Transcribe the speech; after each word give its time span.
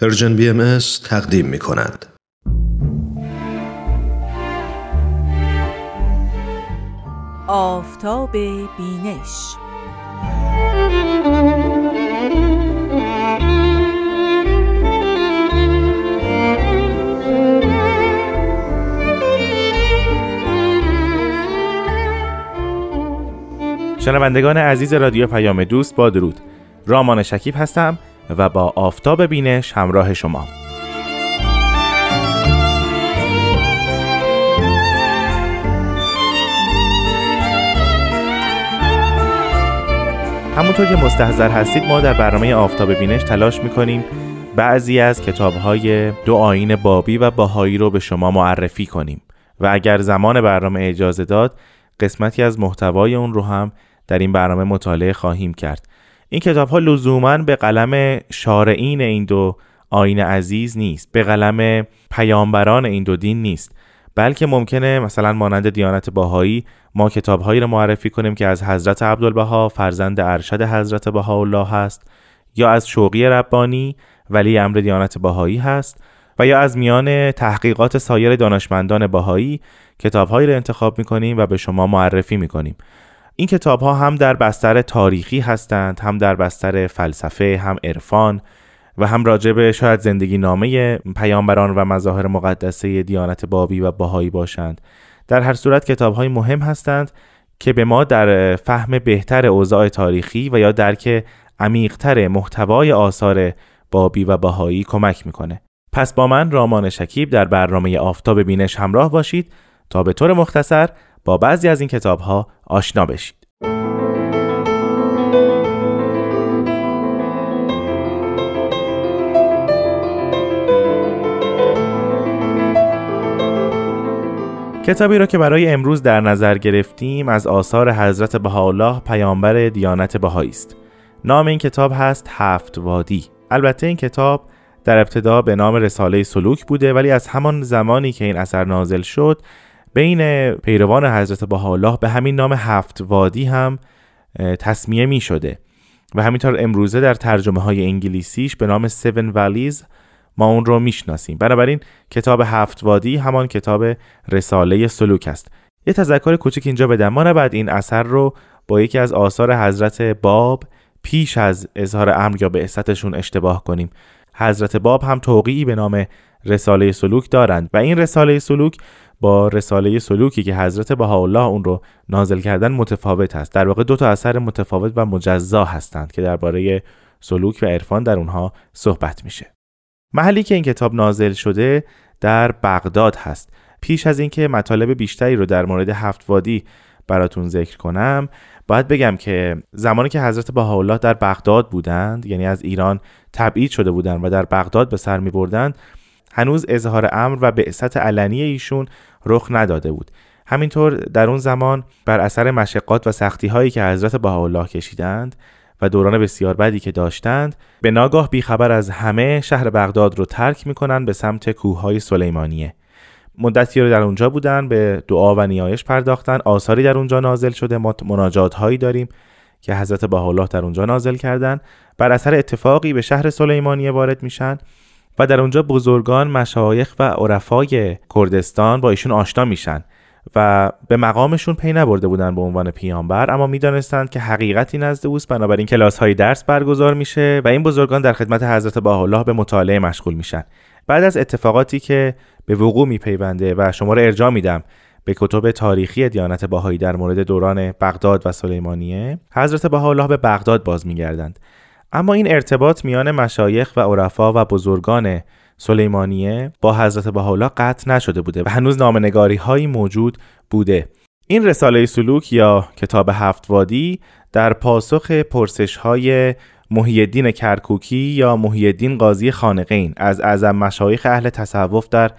پرژن 0.00 0.36
بی 0.36 0.48
ام 0.48 0.78
تقدیم 1.04 1.46
می 1.46 1.58
کند. 1.58 2.06
آفتاب 7.46 8.32
بینش. 8.32 9.56
شنوندگان 23.98 24.56
عزیز 24.56 24.92
رادیو 24.92 25.26
پیام 25.26 25.64
دوست 25.64 25.96
با 25.96 26.10
درود. 26.10 26.40
رامان 26.86 27.22
شکیب 27.22 27.54
هستم. 27.56 27.98
و 28.30 28.48
با 28.48 28.72
آفتاب 28.76 29.26
بینش 29.26 29.72
همراه 29.72 30.14
شما. 30.14 30.48
همونطور 40.56 40.86
که 40.86 40.96
مستحضر 40.96 41.48
هستید 41.48 41.84
ما 41.84 42.00
در 42.00 42.12
برنامه 42.12 42.54
آفتاب 42.54 42.94
بینش 42.94 43.22
تلاش 43.22 43.62
می‌کنیم 43.62 44.04
بعضی 44.56 45.00
از 45.00 45.22
کتابهای 45.22 46.10
دو 46.10 46.36
آین 46.36 46.76
بابی 46.76 47.18
و 47.18 47.30
باهایی 47.30 47.78
رو 47.78 47.90
به 47.90 47.98
شما 47.98 48.30
معرفی 48.30 48.86
کنیم. 48.86 49.22
و 49.60 49.66
اگر 49.66 49.98
زمان 49.98 50.40
برنامه 50.40 50.88
اجازه 50.88 51.24
داد 51.24 51.58
قسمتی 52.00 52.42
از 52.42 52.60
محتوای 52.60 53.14
اون 53.14 53.34
رو 53.34 53.42
هم 53.42 53.72
در 54.08 54.18
این 54.18 54.32
برنامه 54.32 54.64
مطالعه 54.64 55.12
خواهیم 55.12 55.54
کرد. 55.54 55.88
این 56.28 56.40
کتاب 56.40 56.68
ها 56.68 56.78
لزوما 56.78 57.38
به 57.38 57.56
قلم 57.56 58.20
شارعین 58.30 59.00
این 59.00 59.24
دو 59.24 59.56
آین 59.90 60.20
عزیز 60.20 60.78
نیست 60.78 61.12
به 61.12 61.22
قلم 61.22 61.86
پیامبران 62.10 62.86
این 62.86 63.04
دو 63.04 63.16
دین 63.16 63.42
نیست. 63.42 63.76
بلکه 64.14 64.46
ممکنه 64.46 65.00
مثلا 65.00 65.32
مانند 65.32 65.70
دیانت 65.70 66.10
باهایی 66.10 66.64
ما 66.94 67.08
کتابهایی 67.08 67.60
رو 67.60 67.66
معرفی 67.66 68.10
کنیم 68.10 68.34
که 68.34 68.46
از 68.46 68.62
حضرت 68.62 69.02
عبدالبها 69.02 69.68
فرزند 69.68 70.20
ارشد 70.20 70.62
حضرت 70.62 71.08
بهاءالله 71.08 71.66
هست 71.66 72.10
یا 72.56 72.70
از 72.70 72.88
شوقی 72.88 73.24
ربانی 73.24 73.96
ولی 74.30 74.58
امر 74.58 74.80
دیانت 74.80 75.18
باهایی 75.18 75.56
هست 75.56 76.04
و 76.38 76.46
یا 76.46 76.60
از 76.60 76.76
میان 76.76 77.32
تحقیقات 77.32 77.98
سایر 77.98 78.36
دانشمندان 78.36 79.06
باهایی 79.06 79.60
کتابهایی 79.98 80.46
رو 80.46 80.54
انتخاب 80.54 80.98
می‌کنیم 80.98 81.38
و 81.38 81.46
به 81.46 81.56
شما 81.56 81.86
معرفی 81.86 82.36
می‌کنیم. 82.36 82.76
این 83.38 83.48
کتاب 83.48 83.80
ها 83.80 83.94
هم 83.94 84.14
در 84.14 84.34
بستر 84.34 84.82
تاریخی 84.82 85.40
هستند 85.40 86.00
هم 86.00 86.18
در 86.18 86.34
بستر 86.34 86.86
فلسفه 86.86 87.60
هم 87.62 87.76
عرفان 87.84 88.40
و 88.98 89.06
هم 89.06 89.24
راجب 89.24 89.70
شاید 89.70 90.00
زندگی 90.00 90.38
نامه 90.38 90.98
پیامبران 90.98 91.74
و 91.74 91.84
مظاهر 91.84 92.26
مقدسه 92.26 93.02
دیانت 93.02 93.46
بابی 93.46 93.80
و 93.80 93.92
باهایی 93.92 94.30
باشند. 94.30 94.80
در 95.28 95.40
هر 95.40 95.54
صورت 95.54 95.84
کتاب 95.84 96.14
های 96.14 96.28
مهم 96.28 96.60
هستند 96.60 97.10
که 97.60 97.72
به 97.72 97.84
ما 97.84 98.04
در 98.04 98.56
فهم 98.56 98.98
بهتر 98.98 99.46
اوضاع 99.46 99.88
تاریخی 99.88 100.50
و 100.52 100.58
یا 100.58 100.72
درک 100.72 101.24
عمیقتر 101.60 102.28
محتوای 102.28 102.92
آثار 102.92 103.52
بابی 103.90 104.24
و 104.24 104.36
باهایی 104.36 104.84
کمک 104.84 105.26
می‌کنه. 105.26 105.62
پس 105.92 106.12
با 106.12 106.26
من 106.26 106.50
رامان 106.50 106.90
شکیب 106.90 107.30
در 107.30 107.44
برنامه 107.44 107.98
آفتاب 107.98 108.42
بینش 108.42 108.76
همراه 108.76 109.10
باشید 109.10 109.52
تا 109.90 110.02
به 110.02 110.12
طور 110.12 110.32
مختصر 110.32 110.88
با 111.26 111.38
بعضی 111.38 111.68
از 111.68 111.80
این 111.80 111.88
کتاب 111.88 112.20
ها 112.20 112.46
آشنا 112.66 113.06
بشید. 113.06 113.36
کتابی 124.86 125.18
را 125.18 125.26
که 125.26 125.38
برای 125.38 125.68
امروز 125.68 126.02
در 126.02 126.20
نظر 126.20 126.58
گرفتیم 126.58 127.28
از 127.28 127.46
آثار 127.46 127.92
حضرت 127.92 128.36
بهاءالله 128.36 129.00
پیامبر 129.00 129.68
دیانت 129.68 130.16
بهایی 130.16 130.50
است. 130.50 130.76
نام 131.24 131.46
این 131.46 131.58
کتاب 131.58 131.92
هست 131.94 132.26
هفت 132.30 132.78
وادی. 132.78 133.24
البته 133.50 133.86
این 133.86 133.96
کتاب 133.96 134.48
در 134.84 134.98
ابتدا 134.98 135.42
به 135.42 135.56
نام 135.56 135.74
رساله 135.74 136.22
سلوک 136.22 136.66
بوده 136.66 136.92
ولی 136.92 137.10
از 137.10 137.28
همان 137.28 137.62
زمانی 137.62 138.12
که 138.12 138.24
این 138.24 138.36
اثر 138.36 138.64
نازل 138.64 139.02
شد 139.02 139.42
بین 139.96 140.52
پیروان 140.52 141.06
حضرت 141.06 141.44
بهاءالله 141.44 141.98
به 142.00 142.08
همین 142.08 142.34
نام 142.34 142.52
هفت 142.52 143.00
وادی 143.00 143.44
هم 143.44 143.78
تصمیه 144.58 145.06
می 145.06 145.20
شده. 145.20 145.58
و 146.14 146.22
همینطور 146.22 146.62
امروزه 146.62 147.00
در 147.00 147.14
ترجمه 147.14 147.60
های 147.60 147.84
انگلیسیش 147.84 148.56
به 148.56 148.66
نام 148.66 148.88
Seven 148.88 149.34
Valleys 149.34 149.84
ما 150.36 150.46
اون 150.46 150.64
رو 150.64 150.80
می‌شناسیم 150.80 151.38
بنابراین 151.38 151.80
کتاب 152.10 152.42
هفت 152.44 152.84
وادی 152.84 153.16
همان 153.16 153.46
کتاب 153.46 153.84
رساله 154.32 154.86
سلوک 154.86 155.28
است. 155.28 155.48
یه 155.86 155.92
تذکر 155.92 156.36
کوچک 156.36 156.62
اینجا 156.66 156.86
بدم. 156.86 157.08
ما 157.08 157.22
نباید 157.22 157.54
این 157.54 157.68
اثر 157.68 158.02
رو 158.02 158.34
با 158.68 158.80
یکی 158.80 158.98
از 158.98 159.12
آثار 159.12 159.56
حضرت 159.56 160.02
باب 160.02 160.64
پیش 161.02 161.38
از 161.38 161.68
اظهار 161.76 162.10
امر 162.10 162.42
یا 162.42 162.48
به 162.48 162.68
اشتباه 163.14 163.64
کنیم. 163.64 163.90
حضرت 164.34 164.76
باب 164.76 165.02
هم 165.02 165.18
توقیعی 165.18 165.64
به 165.64 165.74
نام 165.74 166.04
رساله 166.46 166.92
سلوک 166.92 167.30
دارند 167.30 167.70
و 167.72 167.76
این 167.76 167.98
رساله 167.98 168.38
سلوک 168.38 168.76
با 169.20 169.48
رساله 169.48 169.98
سلوکی 169.98 170.42
که 170.42 170.56
حضرت 170.56 170.92
بهاءالله 170.92 171.44
اون 171.44 171.64
رو 171.64 171.82
نازل 172.08 172.40
کردن 172.40 172.72
متفاوت 172.72 173.36
است. 173.36 173.52
در 173.52 173.68
واقع 173.68 173.84
دو 173.84 173.96
تا 173.96 174.08
اثر 174.08 174.38
متفاوت 174.38 174.92
و 174.96 175.06
مجزا 175.06 175.64
هستند 175.64 176.12
که 176.12 176.22
درباره 176.22 176.82
سلوک 177.20 177.58
و 177.62 177.66
عرفان 177.66 178.02
در 178.02 178.16
اونها 178.18 178.52
صحبت 178.72 179.24
میشه. 179.24 179.54
محلی 180.14 180.42
که 180.42 180.54
این 180.54 180.64
کتاب 180.64 180.94
نازل 180.94 181.32
شده 181.32 181.84
در 182.20 182.52
بغداد 182.52 183.16
هست. 183.16 183.52
پیش 183.80 184.06
از 184.06 184.18
اینکه 184.18 184.48
مطالب 184.48 184.90
بیشتری 184.90 185.36
رو 185.36 185.46
در 185.46 185.64
مورد 185.64 185.88
هفت 185.88 186.24
وادی 186.28 186.64
براتون 187.08 187.48
ذکر 187.48 187.76
کنم 187.76 188.28
باید 188.66 188.88
بگم 188.88 189.16
که 189.16 189.56
زمانی 189.72 190.08
که 190.08 190.22
حضرت 190.22 190.50
بهاءالله 190.50 190.98
در 190.98 191.14
بغداد 191.14 191.70
بودند 191.70 192.26
یعنی 192.26 192.46
از 192.46 192.62
ایران 192.62 193.00
تبعید 193.32 193.70
شده 193.70 193.90
بودند 193.90 194.24
و 194.24 194.28
در 194.28 194.44
بغداد 194.44 194.90
به 194.90 194.96
سر 194.96 195.18
می 195.18 195.30
بردند 195.30 195.78
هنوز 196.36 196.66
اظهار 196.68 197.08
امر 197.12 197.38
و 197.40 197.52
بعثت 197.52 197.96
علنی 197.96 198.42
ایشون 198.42 198.86
رخ 199.26 199.46
نداده 199.50 199.92
بود. 199.92 200.10
همینطور 200.46 200.94
در 200.94 201.28
اون 201.28 201.38
زمان 201.38 201.84
بر 202.04 202.20
اثر 202.20 202.50
مشقات 202.50 203.06
و 203.06 203.12
سختی 203.12 203.46
هایی 203.46 203.70
که 203.70 203.84
حضرت 203.84 204.16
بهاءالله 204.16 204.66
کشیدند 204.66 205.36
و 205.82 205.88
دوران 205.88 206.18
بسیار 206.18 206.54
بدی 206.54 206.80
که 206.80 206.92
داشتند 206.92 207.56
به 207.82 207.90
ناگاه 207.90 208.30
بیخبر 208.30 208.72
از 208.72 208.90
همه 208.90 209.40
شهر 209.40 209.70
بغداد 209.70 210.18
رو 210.18 210.24
ترک 210.24 210.66
می‌کنن 210.66 211.04
به 211.04 211.12
سمت 211.12 211.50
کوههای 211.50 212.00
سلیمانیه. 212.00 212.74
مدتی 213.38 213.80
رو 213.80 213.90
در 213.90 214.02
اونجا 214.02 214.30
بودن 214.30 214.68
به 214.68 215.02
دعا 215.08 215.34
و 215.34 215.46
نیایش 215.46 215.84
پرداختن. 215.84 216.38
آثاری 216.44 216.82
در 216.82 216.98
اونجا 216.98 217.20
نازل 217.20 217.50
شده. 217.50 217.78
ما 217.78 217.94
مناجات 218.04 218.54
هایی 218.54 218.78
داریم 218.78 219.08
که 219.60 219.74
حضرت 219.74 220.04
بهاءالله 220.04 220.46
در 220.46 220.62
اونجا 220.64 220.84
نازل 220.84 221.14
کردن. 221.14 221.60
بر 221.98 222.12
اثر 222.12 222.34
اتفاقی 222.34 222.92
به 222.92 223.00
شهر 223.00 223.30
سلیمانیه 223.30 223.90
وارد 223.90 224.22
میشن. 224.22 224.58
و 225.18 225.26
در 225.26 225.40
اونجا 225.40 225.62
بزرگان 225.62 226.28
مشایخ 226.28 226.94
و 226.98 227.02
عرفای 227.02 227.98
کردستان 228.14 228.80
با 228.80 228.90
ایشون 228.90 229.12
آشنا 229.12 229.44
میشن 229.44 229.84
و 230.36 230.72
به 230.88 230.96
مقامشون 230.96 231.54
پی 231.54 231.72
نبرده 231.72 232.08
بودن 232.08 232.34
به 232.34 232.40
عنوان 232.40 232.70
پیامبر 232.70 233.30
اما 233.30 233.46
می‌دانستند 233.46 234.10
که 234.10 234.20
حقیقتی 234.20 234.78
نزد 234.78 235.06
اوست. 235.06 235.28
بنابراین 235.28 235.66
کلاس 235.66 235.98
های 235.98 236.14
درس 236.14 236.44
برگزار 236.44 236.94
میشه 236.94 237.42
و 237.44 237.48
این 237.48 237.62
بزرگان 237.62 238.02
در 238.02 238.12
خدمت 238.12 238.42
حضرت 238.42 238.86
الله 238.86 239.24
به 239.24 239.32
مطالعه 239.32 239.78
مشغول 239.78 240.14
میشن. 240.14 240.44
بعد 240.86 241.04
از 241.04 241.16
اتفاقاتی 241.16 241.80
که 241.80 242.14
به 242.46 242.54
وقوع 242.54 242.88
میپیونده 242.88 243.54
و 243.58 243.72
شما 243.72 243.94
رو 243.94 244.00
ارجاع 244.00 244.30
میدم 244.30 244.62
به 245.04 245.14
کتب 245.16 245.50
تاریخی 245.50 246.08
دیانت 246.08 246.44
باهایی 246.44 246.78
در 246.78 246.96
مورد 246.96 247.18
دوران 247.18 247.72
بغداد 247.72 248.22
و 248.26 248.32
سلیمانیه 248.32 249.18
حضرت 249.34 249.74
الله 249.74 250.08
به 250.08 250.16
بغداد 250.16 250.64
باز 250.64 250.86
میگردند. 250.86 251.38
اما 251.92 252.12
این 252.12 252.30
ارتباط 252.30 252.84
میان 252.84 253.10
مشایخ 253.10 253.72
و 253.76 253.80
عرفا 253.80 254.32
و 254.32 254.44
بزرگان 254.44 255.20
سلیمانیه 255.58 256.52
با 256.60 256.74
حضرت 256.74 257.08
بهاءالله 257.08 257.50
قطع 257.56 257.90
نشده 257.90 258.22
بوده 258.22 258.42
و 258.42 258.48
هنوز 258.48 258.78
نامنگاری 258.78 259.36
هایی 259.36 259.66
موجود 259.66 260.18
بوده. 260.50 260.88
این 261.26 261.46
رساله 261.46 261.86
سلوک 261.86 262.32
یا 262.32 262.68
کتاب 262.76 263.10
هفت 263.12 263.50
وادی 263.50 264.00
در 264.32 264.52
پاسخ 264.52 265.10
پرسش 265.10 265.76
های 265.76 266.34
محیدین 266.70 267.30
کرکوکی 267.30 267.96
یا 267.96 268.36
محیدین 268.36 268.98
قاضی 268.98 269.30
خانقین 269.30 269.94
از 269.96 270.20
اعظم 270.20 270.56
مشایخ 270.56 271.06
اهل 271.06 271.28
تصوف 271.28 271.88
در 271.88 272.10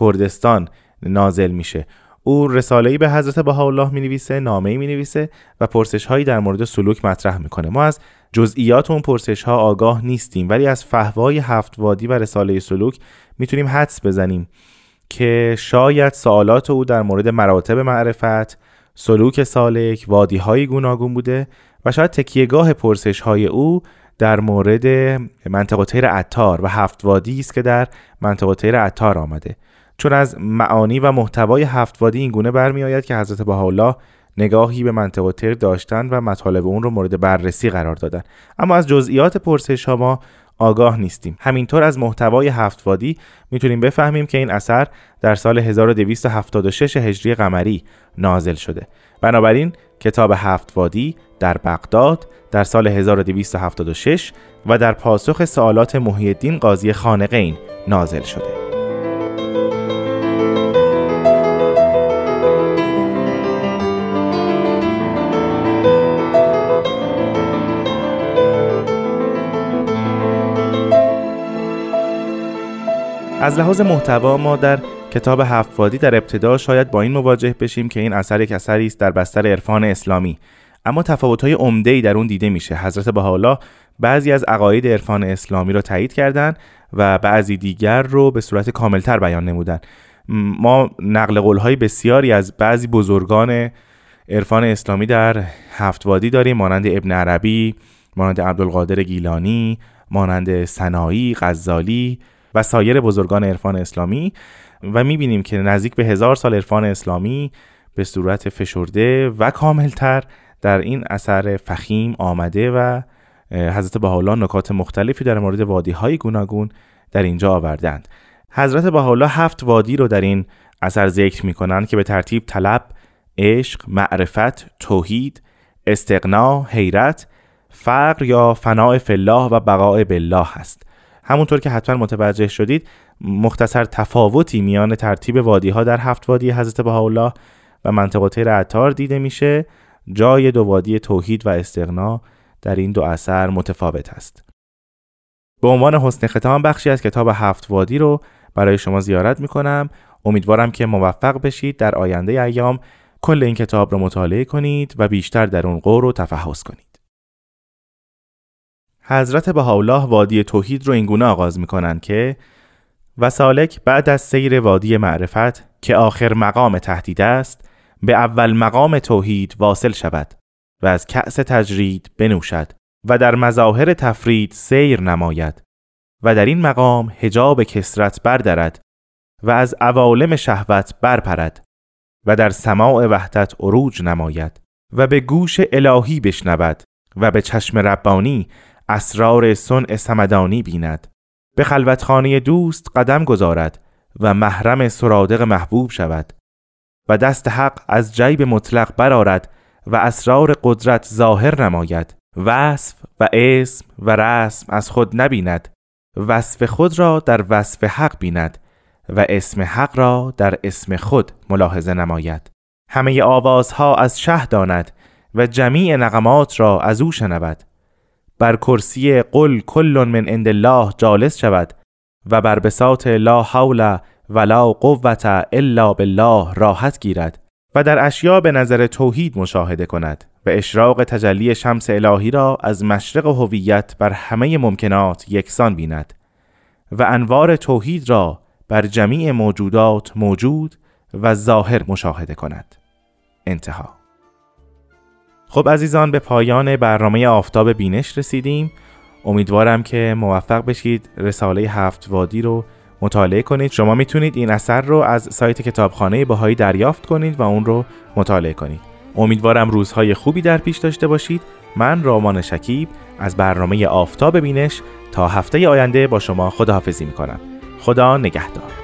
کردستان 0.00 0.68
نازل 1.02 1.50
میشه. 1.50 1.86
او 2.24 2.48
رساله 2.48 2.98
به 2.98 3.10
حضرت 3.10 3.38
بهاءالله 3.38 3.90
می 3.90 4.00
نویسه 4.00 4.40
نامه 4.40 4.76
می 4.76 4.86
نویسه 4.86 5.30
و 5.60 5.66
پرسش 5.66 6.06
هایی 6.06 6.24
در 6.24 6.38
مورد 6.38 6.64
سلوک 6.64 7.04
مطرح 7.04 7.38
می‌کنه. 7.38 7.68
ما 7.68 7.84
از 7.84 8.00
جزئیات 8.32 8.90
اون 8.90 9.00
پرسش 9.00 9.42
ها 9.42 9.56
آگاه 9.56 10.04
نیستیم 10.06 10.48
ولی 10.48 10.66
از 10.66 10.84
فهوای 10.84 11.38
هفت 11.38 11.78
وادی 11.78 12.06
و 12.06 12.12
رساله 12.12 12.60
سلوک 12.60 12.98
می‌تونیم 13.38 13.68
حدس 13.68 14.06
بزنیم 14.06 14.48
که 15.08 15.56
شاید 15.58 16.12
سوالات 16.12 16.70
او 16.70 16.84
در 16.84 17.02
مورد 17.02 17.28
مراتب 17.28 17.78
معرفت 17.78 18.58
سلوک 18.94 19.42
سالک 19.42 20.04
وادی 20.08 20.36
های 20.36 20.66
گوناگون 20.66 21.14
بوده 21.14 21.48
و 21.84 21.92
شاید 21.92 22.10
تکیهگاه 22.10 22.72
پرسش 22.72 23.20
های 23.20 23.46
او 23.46 23.82
در 24.18 24.40
مورد 24.40 24.86
منطقه 25.46 25.84
تیر 25.84 26.06
عطار 26.06 26.60
و 26.64 26.68
هفت 26.68 27.04
وادی 27.04 27.40
است 27.40 27.54
که 27.54 27.62
در 27.62 27.88
منطقه 28.20 28.54
تیر 28.54 28.78
عطار 28.78 29.18
آمده. 29.18 29.56
چون 30.02 30.12
از 30.12 30.36
معانی 30.40 31.00
و 31.00 31.12
محتوای 31.12 31.62
هفت 31.62 32.02
وادی 32.02 32.18
این 32.18 32.30
گونه 32.30 32.50
برمیآید 32.50 33.04
که 33.04 33.16
حضرت 33.16 33.42
بهاءالله 33.42 33.94
نگاهی 34.36 34.82
به 34.84 34.92
منطقه 34.92 35.32
تیر 35.32 35.54
داشتن 35.54 36.08
و 36.08 36.20
مطالب 36.20 36.66
اون 36.66 36.82
رو 36.82 36.90
مورد 36.90 37.20
بررسی 37.20 37.70
قرار 37.70 37.94
دادن 37.94 38.22
اما 38.58 38.76
از 38.76 38.86
جزئیات 38.86 39.36
پرسش 39.36 39.88
ما 39.88 40.20
آگاه 40.58 41.00
نیستیم. 41.00 41.36
همینطور 41.40 41.82
از 41.82 41.98
محتوای 41.98 42.48
هفت 42.48 42.86
وادی 42.86 43.18
می‌تونیم 43.50 43.80
بفهمیم 43.80 44.26
که 44.26 44.38
این 44.38 44.50
اثر 44.50 44.86
در 45.20 45.34
سال 45.34 45.58
1276 45.58 46.96
هجری 46.96 47.34
قمری 47.34 47.84
نازل 48.18 48.54
شده. 48.54 48.86
بنابراین 49.20 49.72
کتاب 50.00 50.32
هفت 50.36 50.72
وادی 50.76 51.16
در 51.40 51.58
بغداد 51.58 52.26
در 52.50 52.64
سال 52.64 52.86
1276 52.86 54.32
و 54.66 54.78
در 54.78 54.92
پاسخ 54.92 55.44
سوالات 55.44 55.96
محی 55.96 56.28
الدین 56.28 56.58
قاضی 56.58 56.92
خانقین 56.92 57.56
نازل 57.88 58.22
شده. 58.22 58.61
از 73.42 73.58
لحاظ 73.58 73.80
محتوا 73.80 74.36
ما 74.36 74.56
در 74.56 74.78
کتاب 75.10 75.40
هفت 75.40 75.78
وادی 75.78 75.98
در 75.98 76.14
ابتدا 76.14 76.58
شاید 76.58 76.90
با 76.90 77.02
این 77.02 77.12
مواجه 77.12 77.54
بشیم 77.60 77.88
که 77.88 78.00
این 78.00 78.12
اثر 78.12 78.40
یک 78.40 78.52
اثری 78.52 78.86
است 78.86 79.00
در 79.00 79.10
بستر 79.10 79.46
عرفان 79.46 79.84
اسلامی. 79.84 80.38
اما 80.84 81.02
تفاوت‌های 81.02 81.52
عمده‌ای 81.52 82.00
در 82.00 82.16
اون 82.16 82.26
دیده 82.26 82.48
میشه. 82.48 82.76
حضرت 82.76 83.08
بهاءالله 83.08 83.58
بعضی 84.00 84.32
از 84.32 84.44
عقاید 84.44 84.86
عرفان 84.86 85.24
اسلامی 85.24 85.72
را 85.72 85.82
تایید 85.82 86.12
کردند 86.12 86.58
و 86.92 87.18
بعضی 87.18 87.56
دیگر 87.56 88.02
رو 88.02 88.30
به 88.30 88.40
صورت 88.40 88.70
کاملتر 88.70 89.18
بیان 89.18 89.44
نمودن. 89.44 89.78
ما 90.60 90.90
نقل 90.98 91.40
قولهای 91.40 91.76
بسیاری 91.76 92.32
از 92.32 92.56
بعضی 92.56 92.86
بزرگان 92.86 93.70
عرفان 94.28 94.64
اسلامی 94.64 95.06
در 95.06 95.44
هفت 95.76 96.06
وادی 96.06 96.30
داریم. 96.30 96.56
مانند 96.56 96.86
ابن 96.86 97.12
عربی 97.12 97.74
مانند 98.16 98.40
عبدالقادر 98.40 99.02
گیلانی 99.02 99.78
مانند 100.10 100.64
سنایی 100.64 101.36
غزالی 101.40 102.18
و 102.54 102.62
سایر 102.62 103.00
بزرگان 103.00 103.44
عرفان 103.44 103.76
اسلامی 103.76 104.32
و 104.94 105.04
می‌بینیم 105.04 105.42
که 105.42 105.58
نزدیک 105.58 105.94
به 105.94 106.04
هزار 106.04 106.34
سال 106.34 106.54
عرفان 106.54 106.84
اسلامی 106.84 107.52
به 107.94 108.04
صورت 108.04 108.48
فشرده 108.48 109.28
و 109.28 109.50
کاملتر 109.50 110.24
در 110.60 110.78
این 110.78 111.04
اثر 111.10 111.56
فخیم 111.56 112.14
آمده 112.18 112.70
و 112.70 113.02
حضرت 113.50 113.98
بهاءالله 113.98 114.34
نکات 114.34 114.72
مختلفی 114.72 115.24
در 115.24 115.38
مورد 115.38 115.60
وادی 115.60 115.90
های 115.90 116.18
گوناگون 116.18 116.68
در 117.12 117.22
اینجا 117.22 117.52
آوردند. 117.52 118.08
حضرت 118.50 118.84
بهاءالله 118.84 119.28
هفت 119.28 119.64
وادی 119.64 119.96
رو 119.96 120.08
در 120.08 120.20
این 120.20 120.46
اثر 120.82 121.08
ذکر 121.08 121.46
می‌کنند 121.46 121.88
که 121.88 121.96
به 121.96 122.02
ترتیب 122.02 122.42
طلب 122.46 122.84
عشق 123.38 123.80
معرفت 123.88 124.78
توحید 124.78 125.42
استقنا 125.86 126.62
حیرت 126.62 127.26
فقر 127.70 128.24
یا 128.24 128.54
فناع 128.54 128.98
فلاح 128.98 129.50
و 129.50 129.60
بقاء 129.60 130.04
بالله 130.04 130.46
هست. 130.52 130.82
همونطور 131.22 131.60
که 131.60 131.70
حتما 131.70 131.96
متوجه 131.96 132.48
شدید 132.48 132.88
مختصر 133.20 133.84
تفاوتی 133.84 134.60
میان 134.60 134.94
ترتیب 134.94 135.36
وادی 135.36 135.70
ها 135.70 135.84
در 135.84 136.00
هفت 136.00 136.28
وادی 136.28 136.50
حضرت 136.50 136.80
بهاءالله 136.80 137.32
و 137.84 137.92
منطقه 137.92 138.50
عطار 138.50 138.90
دیده 138.90 139.18
میشه 139.18 139.66
جای 140.12 140.50
دو 140.50 140.64
وادی 140.64 140.98
توحید 140.98 141.46
و 141.46 141.48
استغنا 141.48 142.20
در 142.62 142.76
این 142.76 142.92
دو 142.92 143.02
اثر 143.02 143.50
متفاوت 143.50 144.12
است. 144.12 144.44
به 145.62 145.68
عنوان 145.68 145.94
حسن 145.94 146.26
ختام 146.26 146.62
بخشی 146.62 146.90
از 146.90 147.02
کتاب 147.02 147.28
هفت 147.32 147.70
وادی 147.70 147.98
رو 147.98 148.20
برای 148.54 148.78
شما 148.78 149.00
زیارت 149.00 149.40
می‌کنم. 149.40 149.90
امیدوارم 150.24 150.70
که 150.70 150.86
موفق 150.86 151.40
بشید 151.40 151.76
در 151.76 151.94
آینده 151.94 152.42
ایام 152.42 152.80
کل 153.20 153.42
این 153.42 153.54
کتاب 153.54 153.92
رو 153.92 153.98
مطالعه 153.98 154.44
کنید 154.44 154.94
و 154.98 155.08
بیشتر 155.08 155.46
در 155.46 155.66
اون 155.66 155.78
قور 155.78 156.02
رو 156.02 156.12
تفحص 156.12 156.62
کنید. 156.62 156.91
حضرت 159.04 159.50
بهاءالله 159.50 160.04
وادی 160.04 160.44
توحید 160.44 160.86
رو 160.86 160.92
اینگونه 160.92 161.24
آغاز 161.24 161.58
می‌کنند 161.58 162.00
که 162.00 162.36
و 163.18 163.30
سالک 163.30 163.80
بعد 163.84 164.08
از 164.08 164.20
سیر 164.20 164.60
وادی 164.60 164.96
معرفت 164.96 165.80
که 165.80 165.96
آخر 165.96 166.34
مقام 166.34 166.78
تهدید 166.78 167.20
است 167.20 167.68
به 168.02 168.14
اول 168.14 168.52
مقام 168.52 168.98
توحید 168.98 169.54
واصل 169.58 169.92
شود 169.92 170.34
و 170.82 170.86
از 170.86 171.06
کأس 171.06 171.34
تجرید 171.34 172.10
بنوشد 172.18 172.72
و 173.08 173.18
در 173.18 173.34
مظاهر 173.34 173.94
تفرید 173.94 174.52
سیر 174.52 175.00
نماید 175.00 175.62
و 176.22 176.34
در 176.34 176.46
این 176.46 176.60
مقام 176.60 177.12
هجاب 177.20 177.62
کسرت 177.62 178.22
بردرد 178.22 178.80
و 179.42 179.50
از 179.50 179.74
عوالم 179.80 180.36
شهوت 180.36 180.94
برپرد 181.00 181.64
و 182.26 182.36
در 182.36 182.50
سماع 182.50 183.06
وحدت 183.06 183.54
عروج 183.60 184.02
نماید 184.02 184.60
و 184.92 185.06
به 185.06 185.20
گوش 185.20 185.60
الهی 185.72 186.20
بشنود 186.20 186.82
و 187.16 187.30
به 187.30 187.42
چشم 187.42 187.78
ربانی 187.78 188.48
اسرار 188.92 189.54
صنع 189.54 189.96
سمدانی 189.96 190.62
بیند. 190.62 191.06
به 191.56 191.64
خلوتخانه 191.64 192.40
دوست 192.40 192.86
قدم 192.96 193.24
گذارد 193.24 193.80
و 194.20 194.34
محرم 194.34 194.88
سرادق 194.88 195.42
محبوب 195.42 195.90
شود 195.90 196.32
و 197.08 197.18
دست 197.18 197.48
حق 197.48 197.80
از 197.88 198.16
جیب 198.16 198.42
مطلق 198.42 198.96
برارد 198.96 199.50
و 199.86 199.96
اسرار 199.96 200.54
قدرت 200.62 201.06
ظاهر 201.06 201.62
نماید. 201.62 202.14
وصف 202.36 202.94
و 203.20 203.28
اسم 203.32 203.84
و 203.98 204.16
رسم 204.16 204.66
از 204.68 204.90
خود 204.90 205.20
نبیند. 205.20 205.68
وصف 206.16 206.62
خود 206.62 206.98
را 206.98 207.20
در 207.20 207.44
وصف 207.48 207.84
حق 207.84 208.18
بیند 208.18 208.58
و 209.08 209.26
اسم 209.28 209.62
حق 209.62 209.98
را 209.98 210.34
در 210.36 210.58
اسم 210.64 210.96
خود 210.96 211.32
ملاحظه 211.50 211.94
نماید. 211.94 212.50
همه 212.90 213.22
آوازها 213.22 213.94
از 213.94 214.20
شه 214.20 214.46
داند 214.46 214.90
و 215.34 215.46
جمیع 215.46 215.96
نغمات 215.96 216.60
را 216.60 216.80
از 216.80 217.02
او 217.02 217.12
شنود. 217.12 217.64
بر 218.42 218.56
کرسی 218.56 219.22
قل 219.22 219.60
کل 219.60 220.04
من 220.08 220.28
عند 220.28 220.48
الله 220.48 220.92
جالس 220.98 221.38
شود 221.38 221.72
و 222.30 222.40
بر 222.40 222.58
بساط 222.58 223.06
لا 223.06 223.42
حول 223.42 223.98
ولا 224.28 224.72
قوت 224.72 225.26
الا 225.52 225.92
بالله 225.92 226.54
راحت 226.54 227.00
گیرد 227.00 227.38
و 227.74 227.82
در 227.82 228.06
اشیا 228.06 228.40
به 228.40 228.52
نظر 228.52 228.86
توحید 228.86 229.38
مشاهده 229.38 229.86
کند 229.86 230.24
و 230.46 230.50
اشراق 230.50 231.04
تجلی 231.04 231.54
شمس 231.54 231.90
الهی 231.90 232.30
را 232.30 232.58
از 232.60 232.84
مشرق 232.84 233.26
هویت 233.26 233.94
بر 233.98 234.12
همه 234.12 234.58
ممکنات 234.58 235.24
یکسان 235.28 235.74
بیند 235.74 236.14
و 236.92 237.02
انوار 237.02 237.56
توحید 237.56 238.10
را 238.10 238.40
بر 238.68 238.86
جمیع 238.86 239.30
موجودات 239.30 240.16
موجود 240.16 240.76
و 241.14 241.34
ظاهر 241.34 241.82
مشاهده 241.88 242.34
کند. 242.34 242.76
انتها. 243.46 244.01
خب 245.54 245.68
عزیزان 245.68 246.10
به 246.10 246.18
پایان 246.18 246.76
برنامه 246.76 247.26
آفتاب 247.26 247.72
بینش 247.72 248.18
رسیدیم. 248.18 248.72
امیدوارم 249.24 249.82
که 249.82 250.14
موفق 250.18 250.64
بشید 250.64 251.08
رساله 251.16 251.60
هفت 251.60 252.06
وادی 252.10 252.42
رو 252.42 252.64
مطالعه 253.00 253.42
کنید. 253.42 253.72
شما 253.72 253.94
می‌تونید 253.94 254.36
این 254.36 254.50
اثر 254.50 254.80
رو 254.80 254.98
از 254.98 255.28
سایت 255.30 255.62
کتابخانه 255.62 256.24
باهایی 256.24 256.54
دریافت 256.54 257.06
کنید 257.06 257.40
و 257.40 257.42
اون 257.42 257.64
رو 257.64 257.84
مطالعه 258.16 258.52
کنید. 258.52 258.80
امیدوارم 259.16 259.70
روزهای 259.70 260.14
خوبی 260.14 260.40
در 260.40 260.58
پیش 260.58 260.78
داشته 260.78 261.06
باشید. 261.06 261.42
من 261.76 262.02
رامان 262.02 262.40
شکیب 262.40 262.88
از 263.18 263.36
برنامه 263.36 263.86
آفتاب 263.86 264.38
بینش 264.38 264.80
تا 265.12 265.28
هفته 265.28 265.68
آینده 265.68 266.06
با 266.06 266.18
شما 266.18 266.50
خداحافظی 266.50 267.04
می‌کنم. 267.04 267.40
خدا 267.80 268.16
نگهدار. 268.16 268.81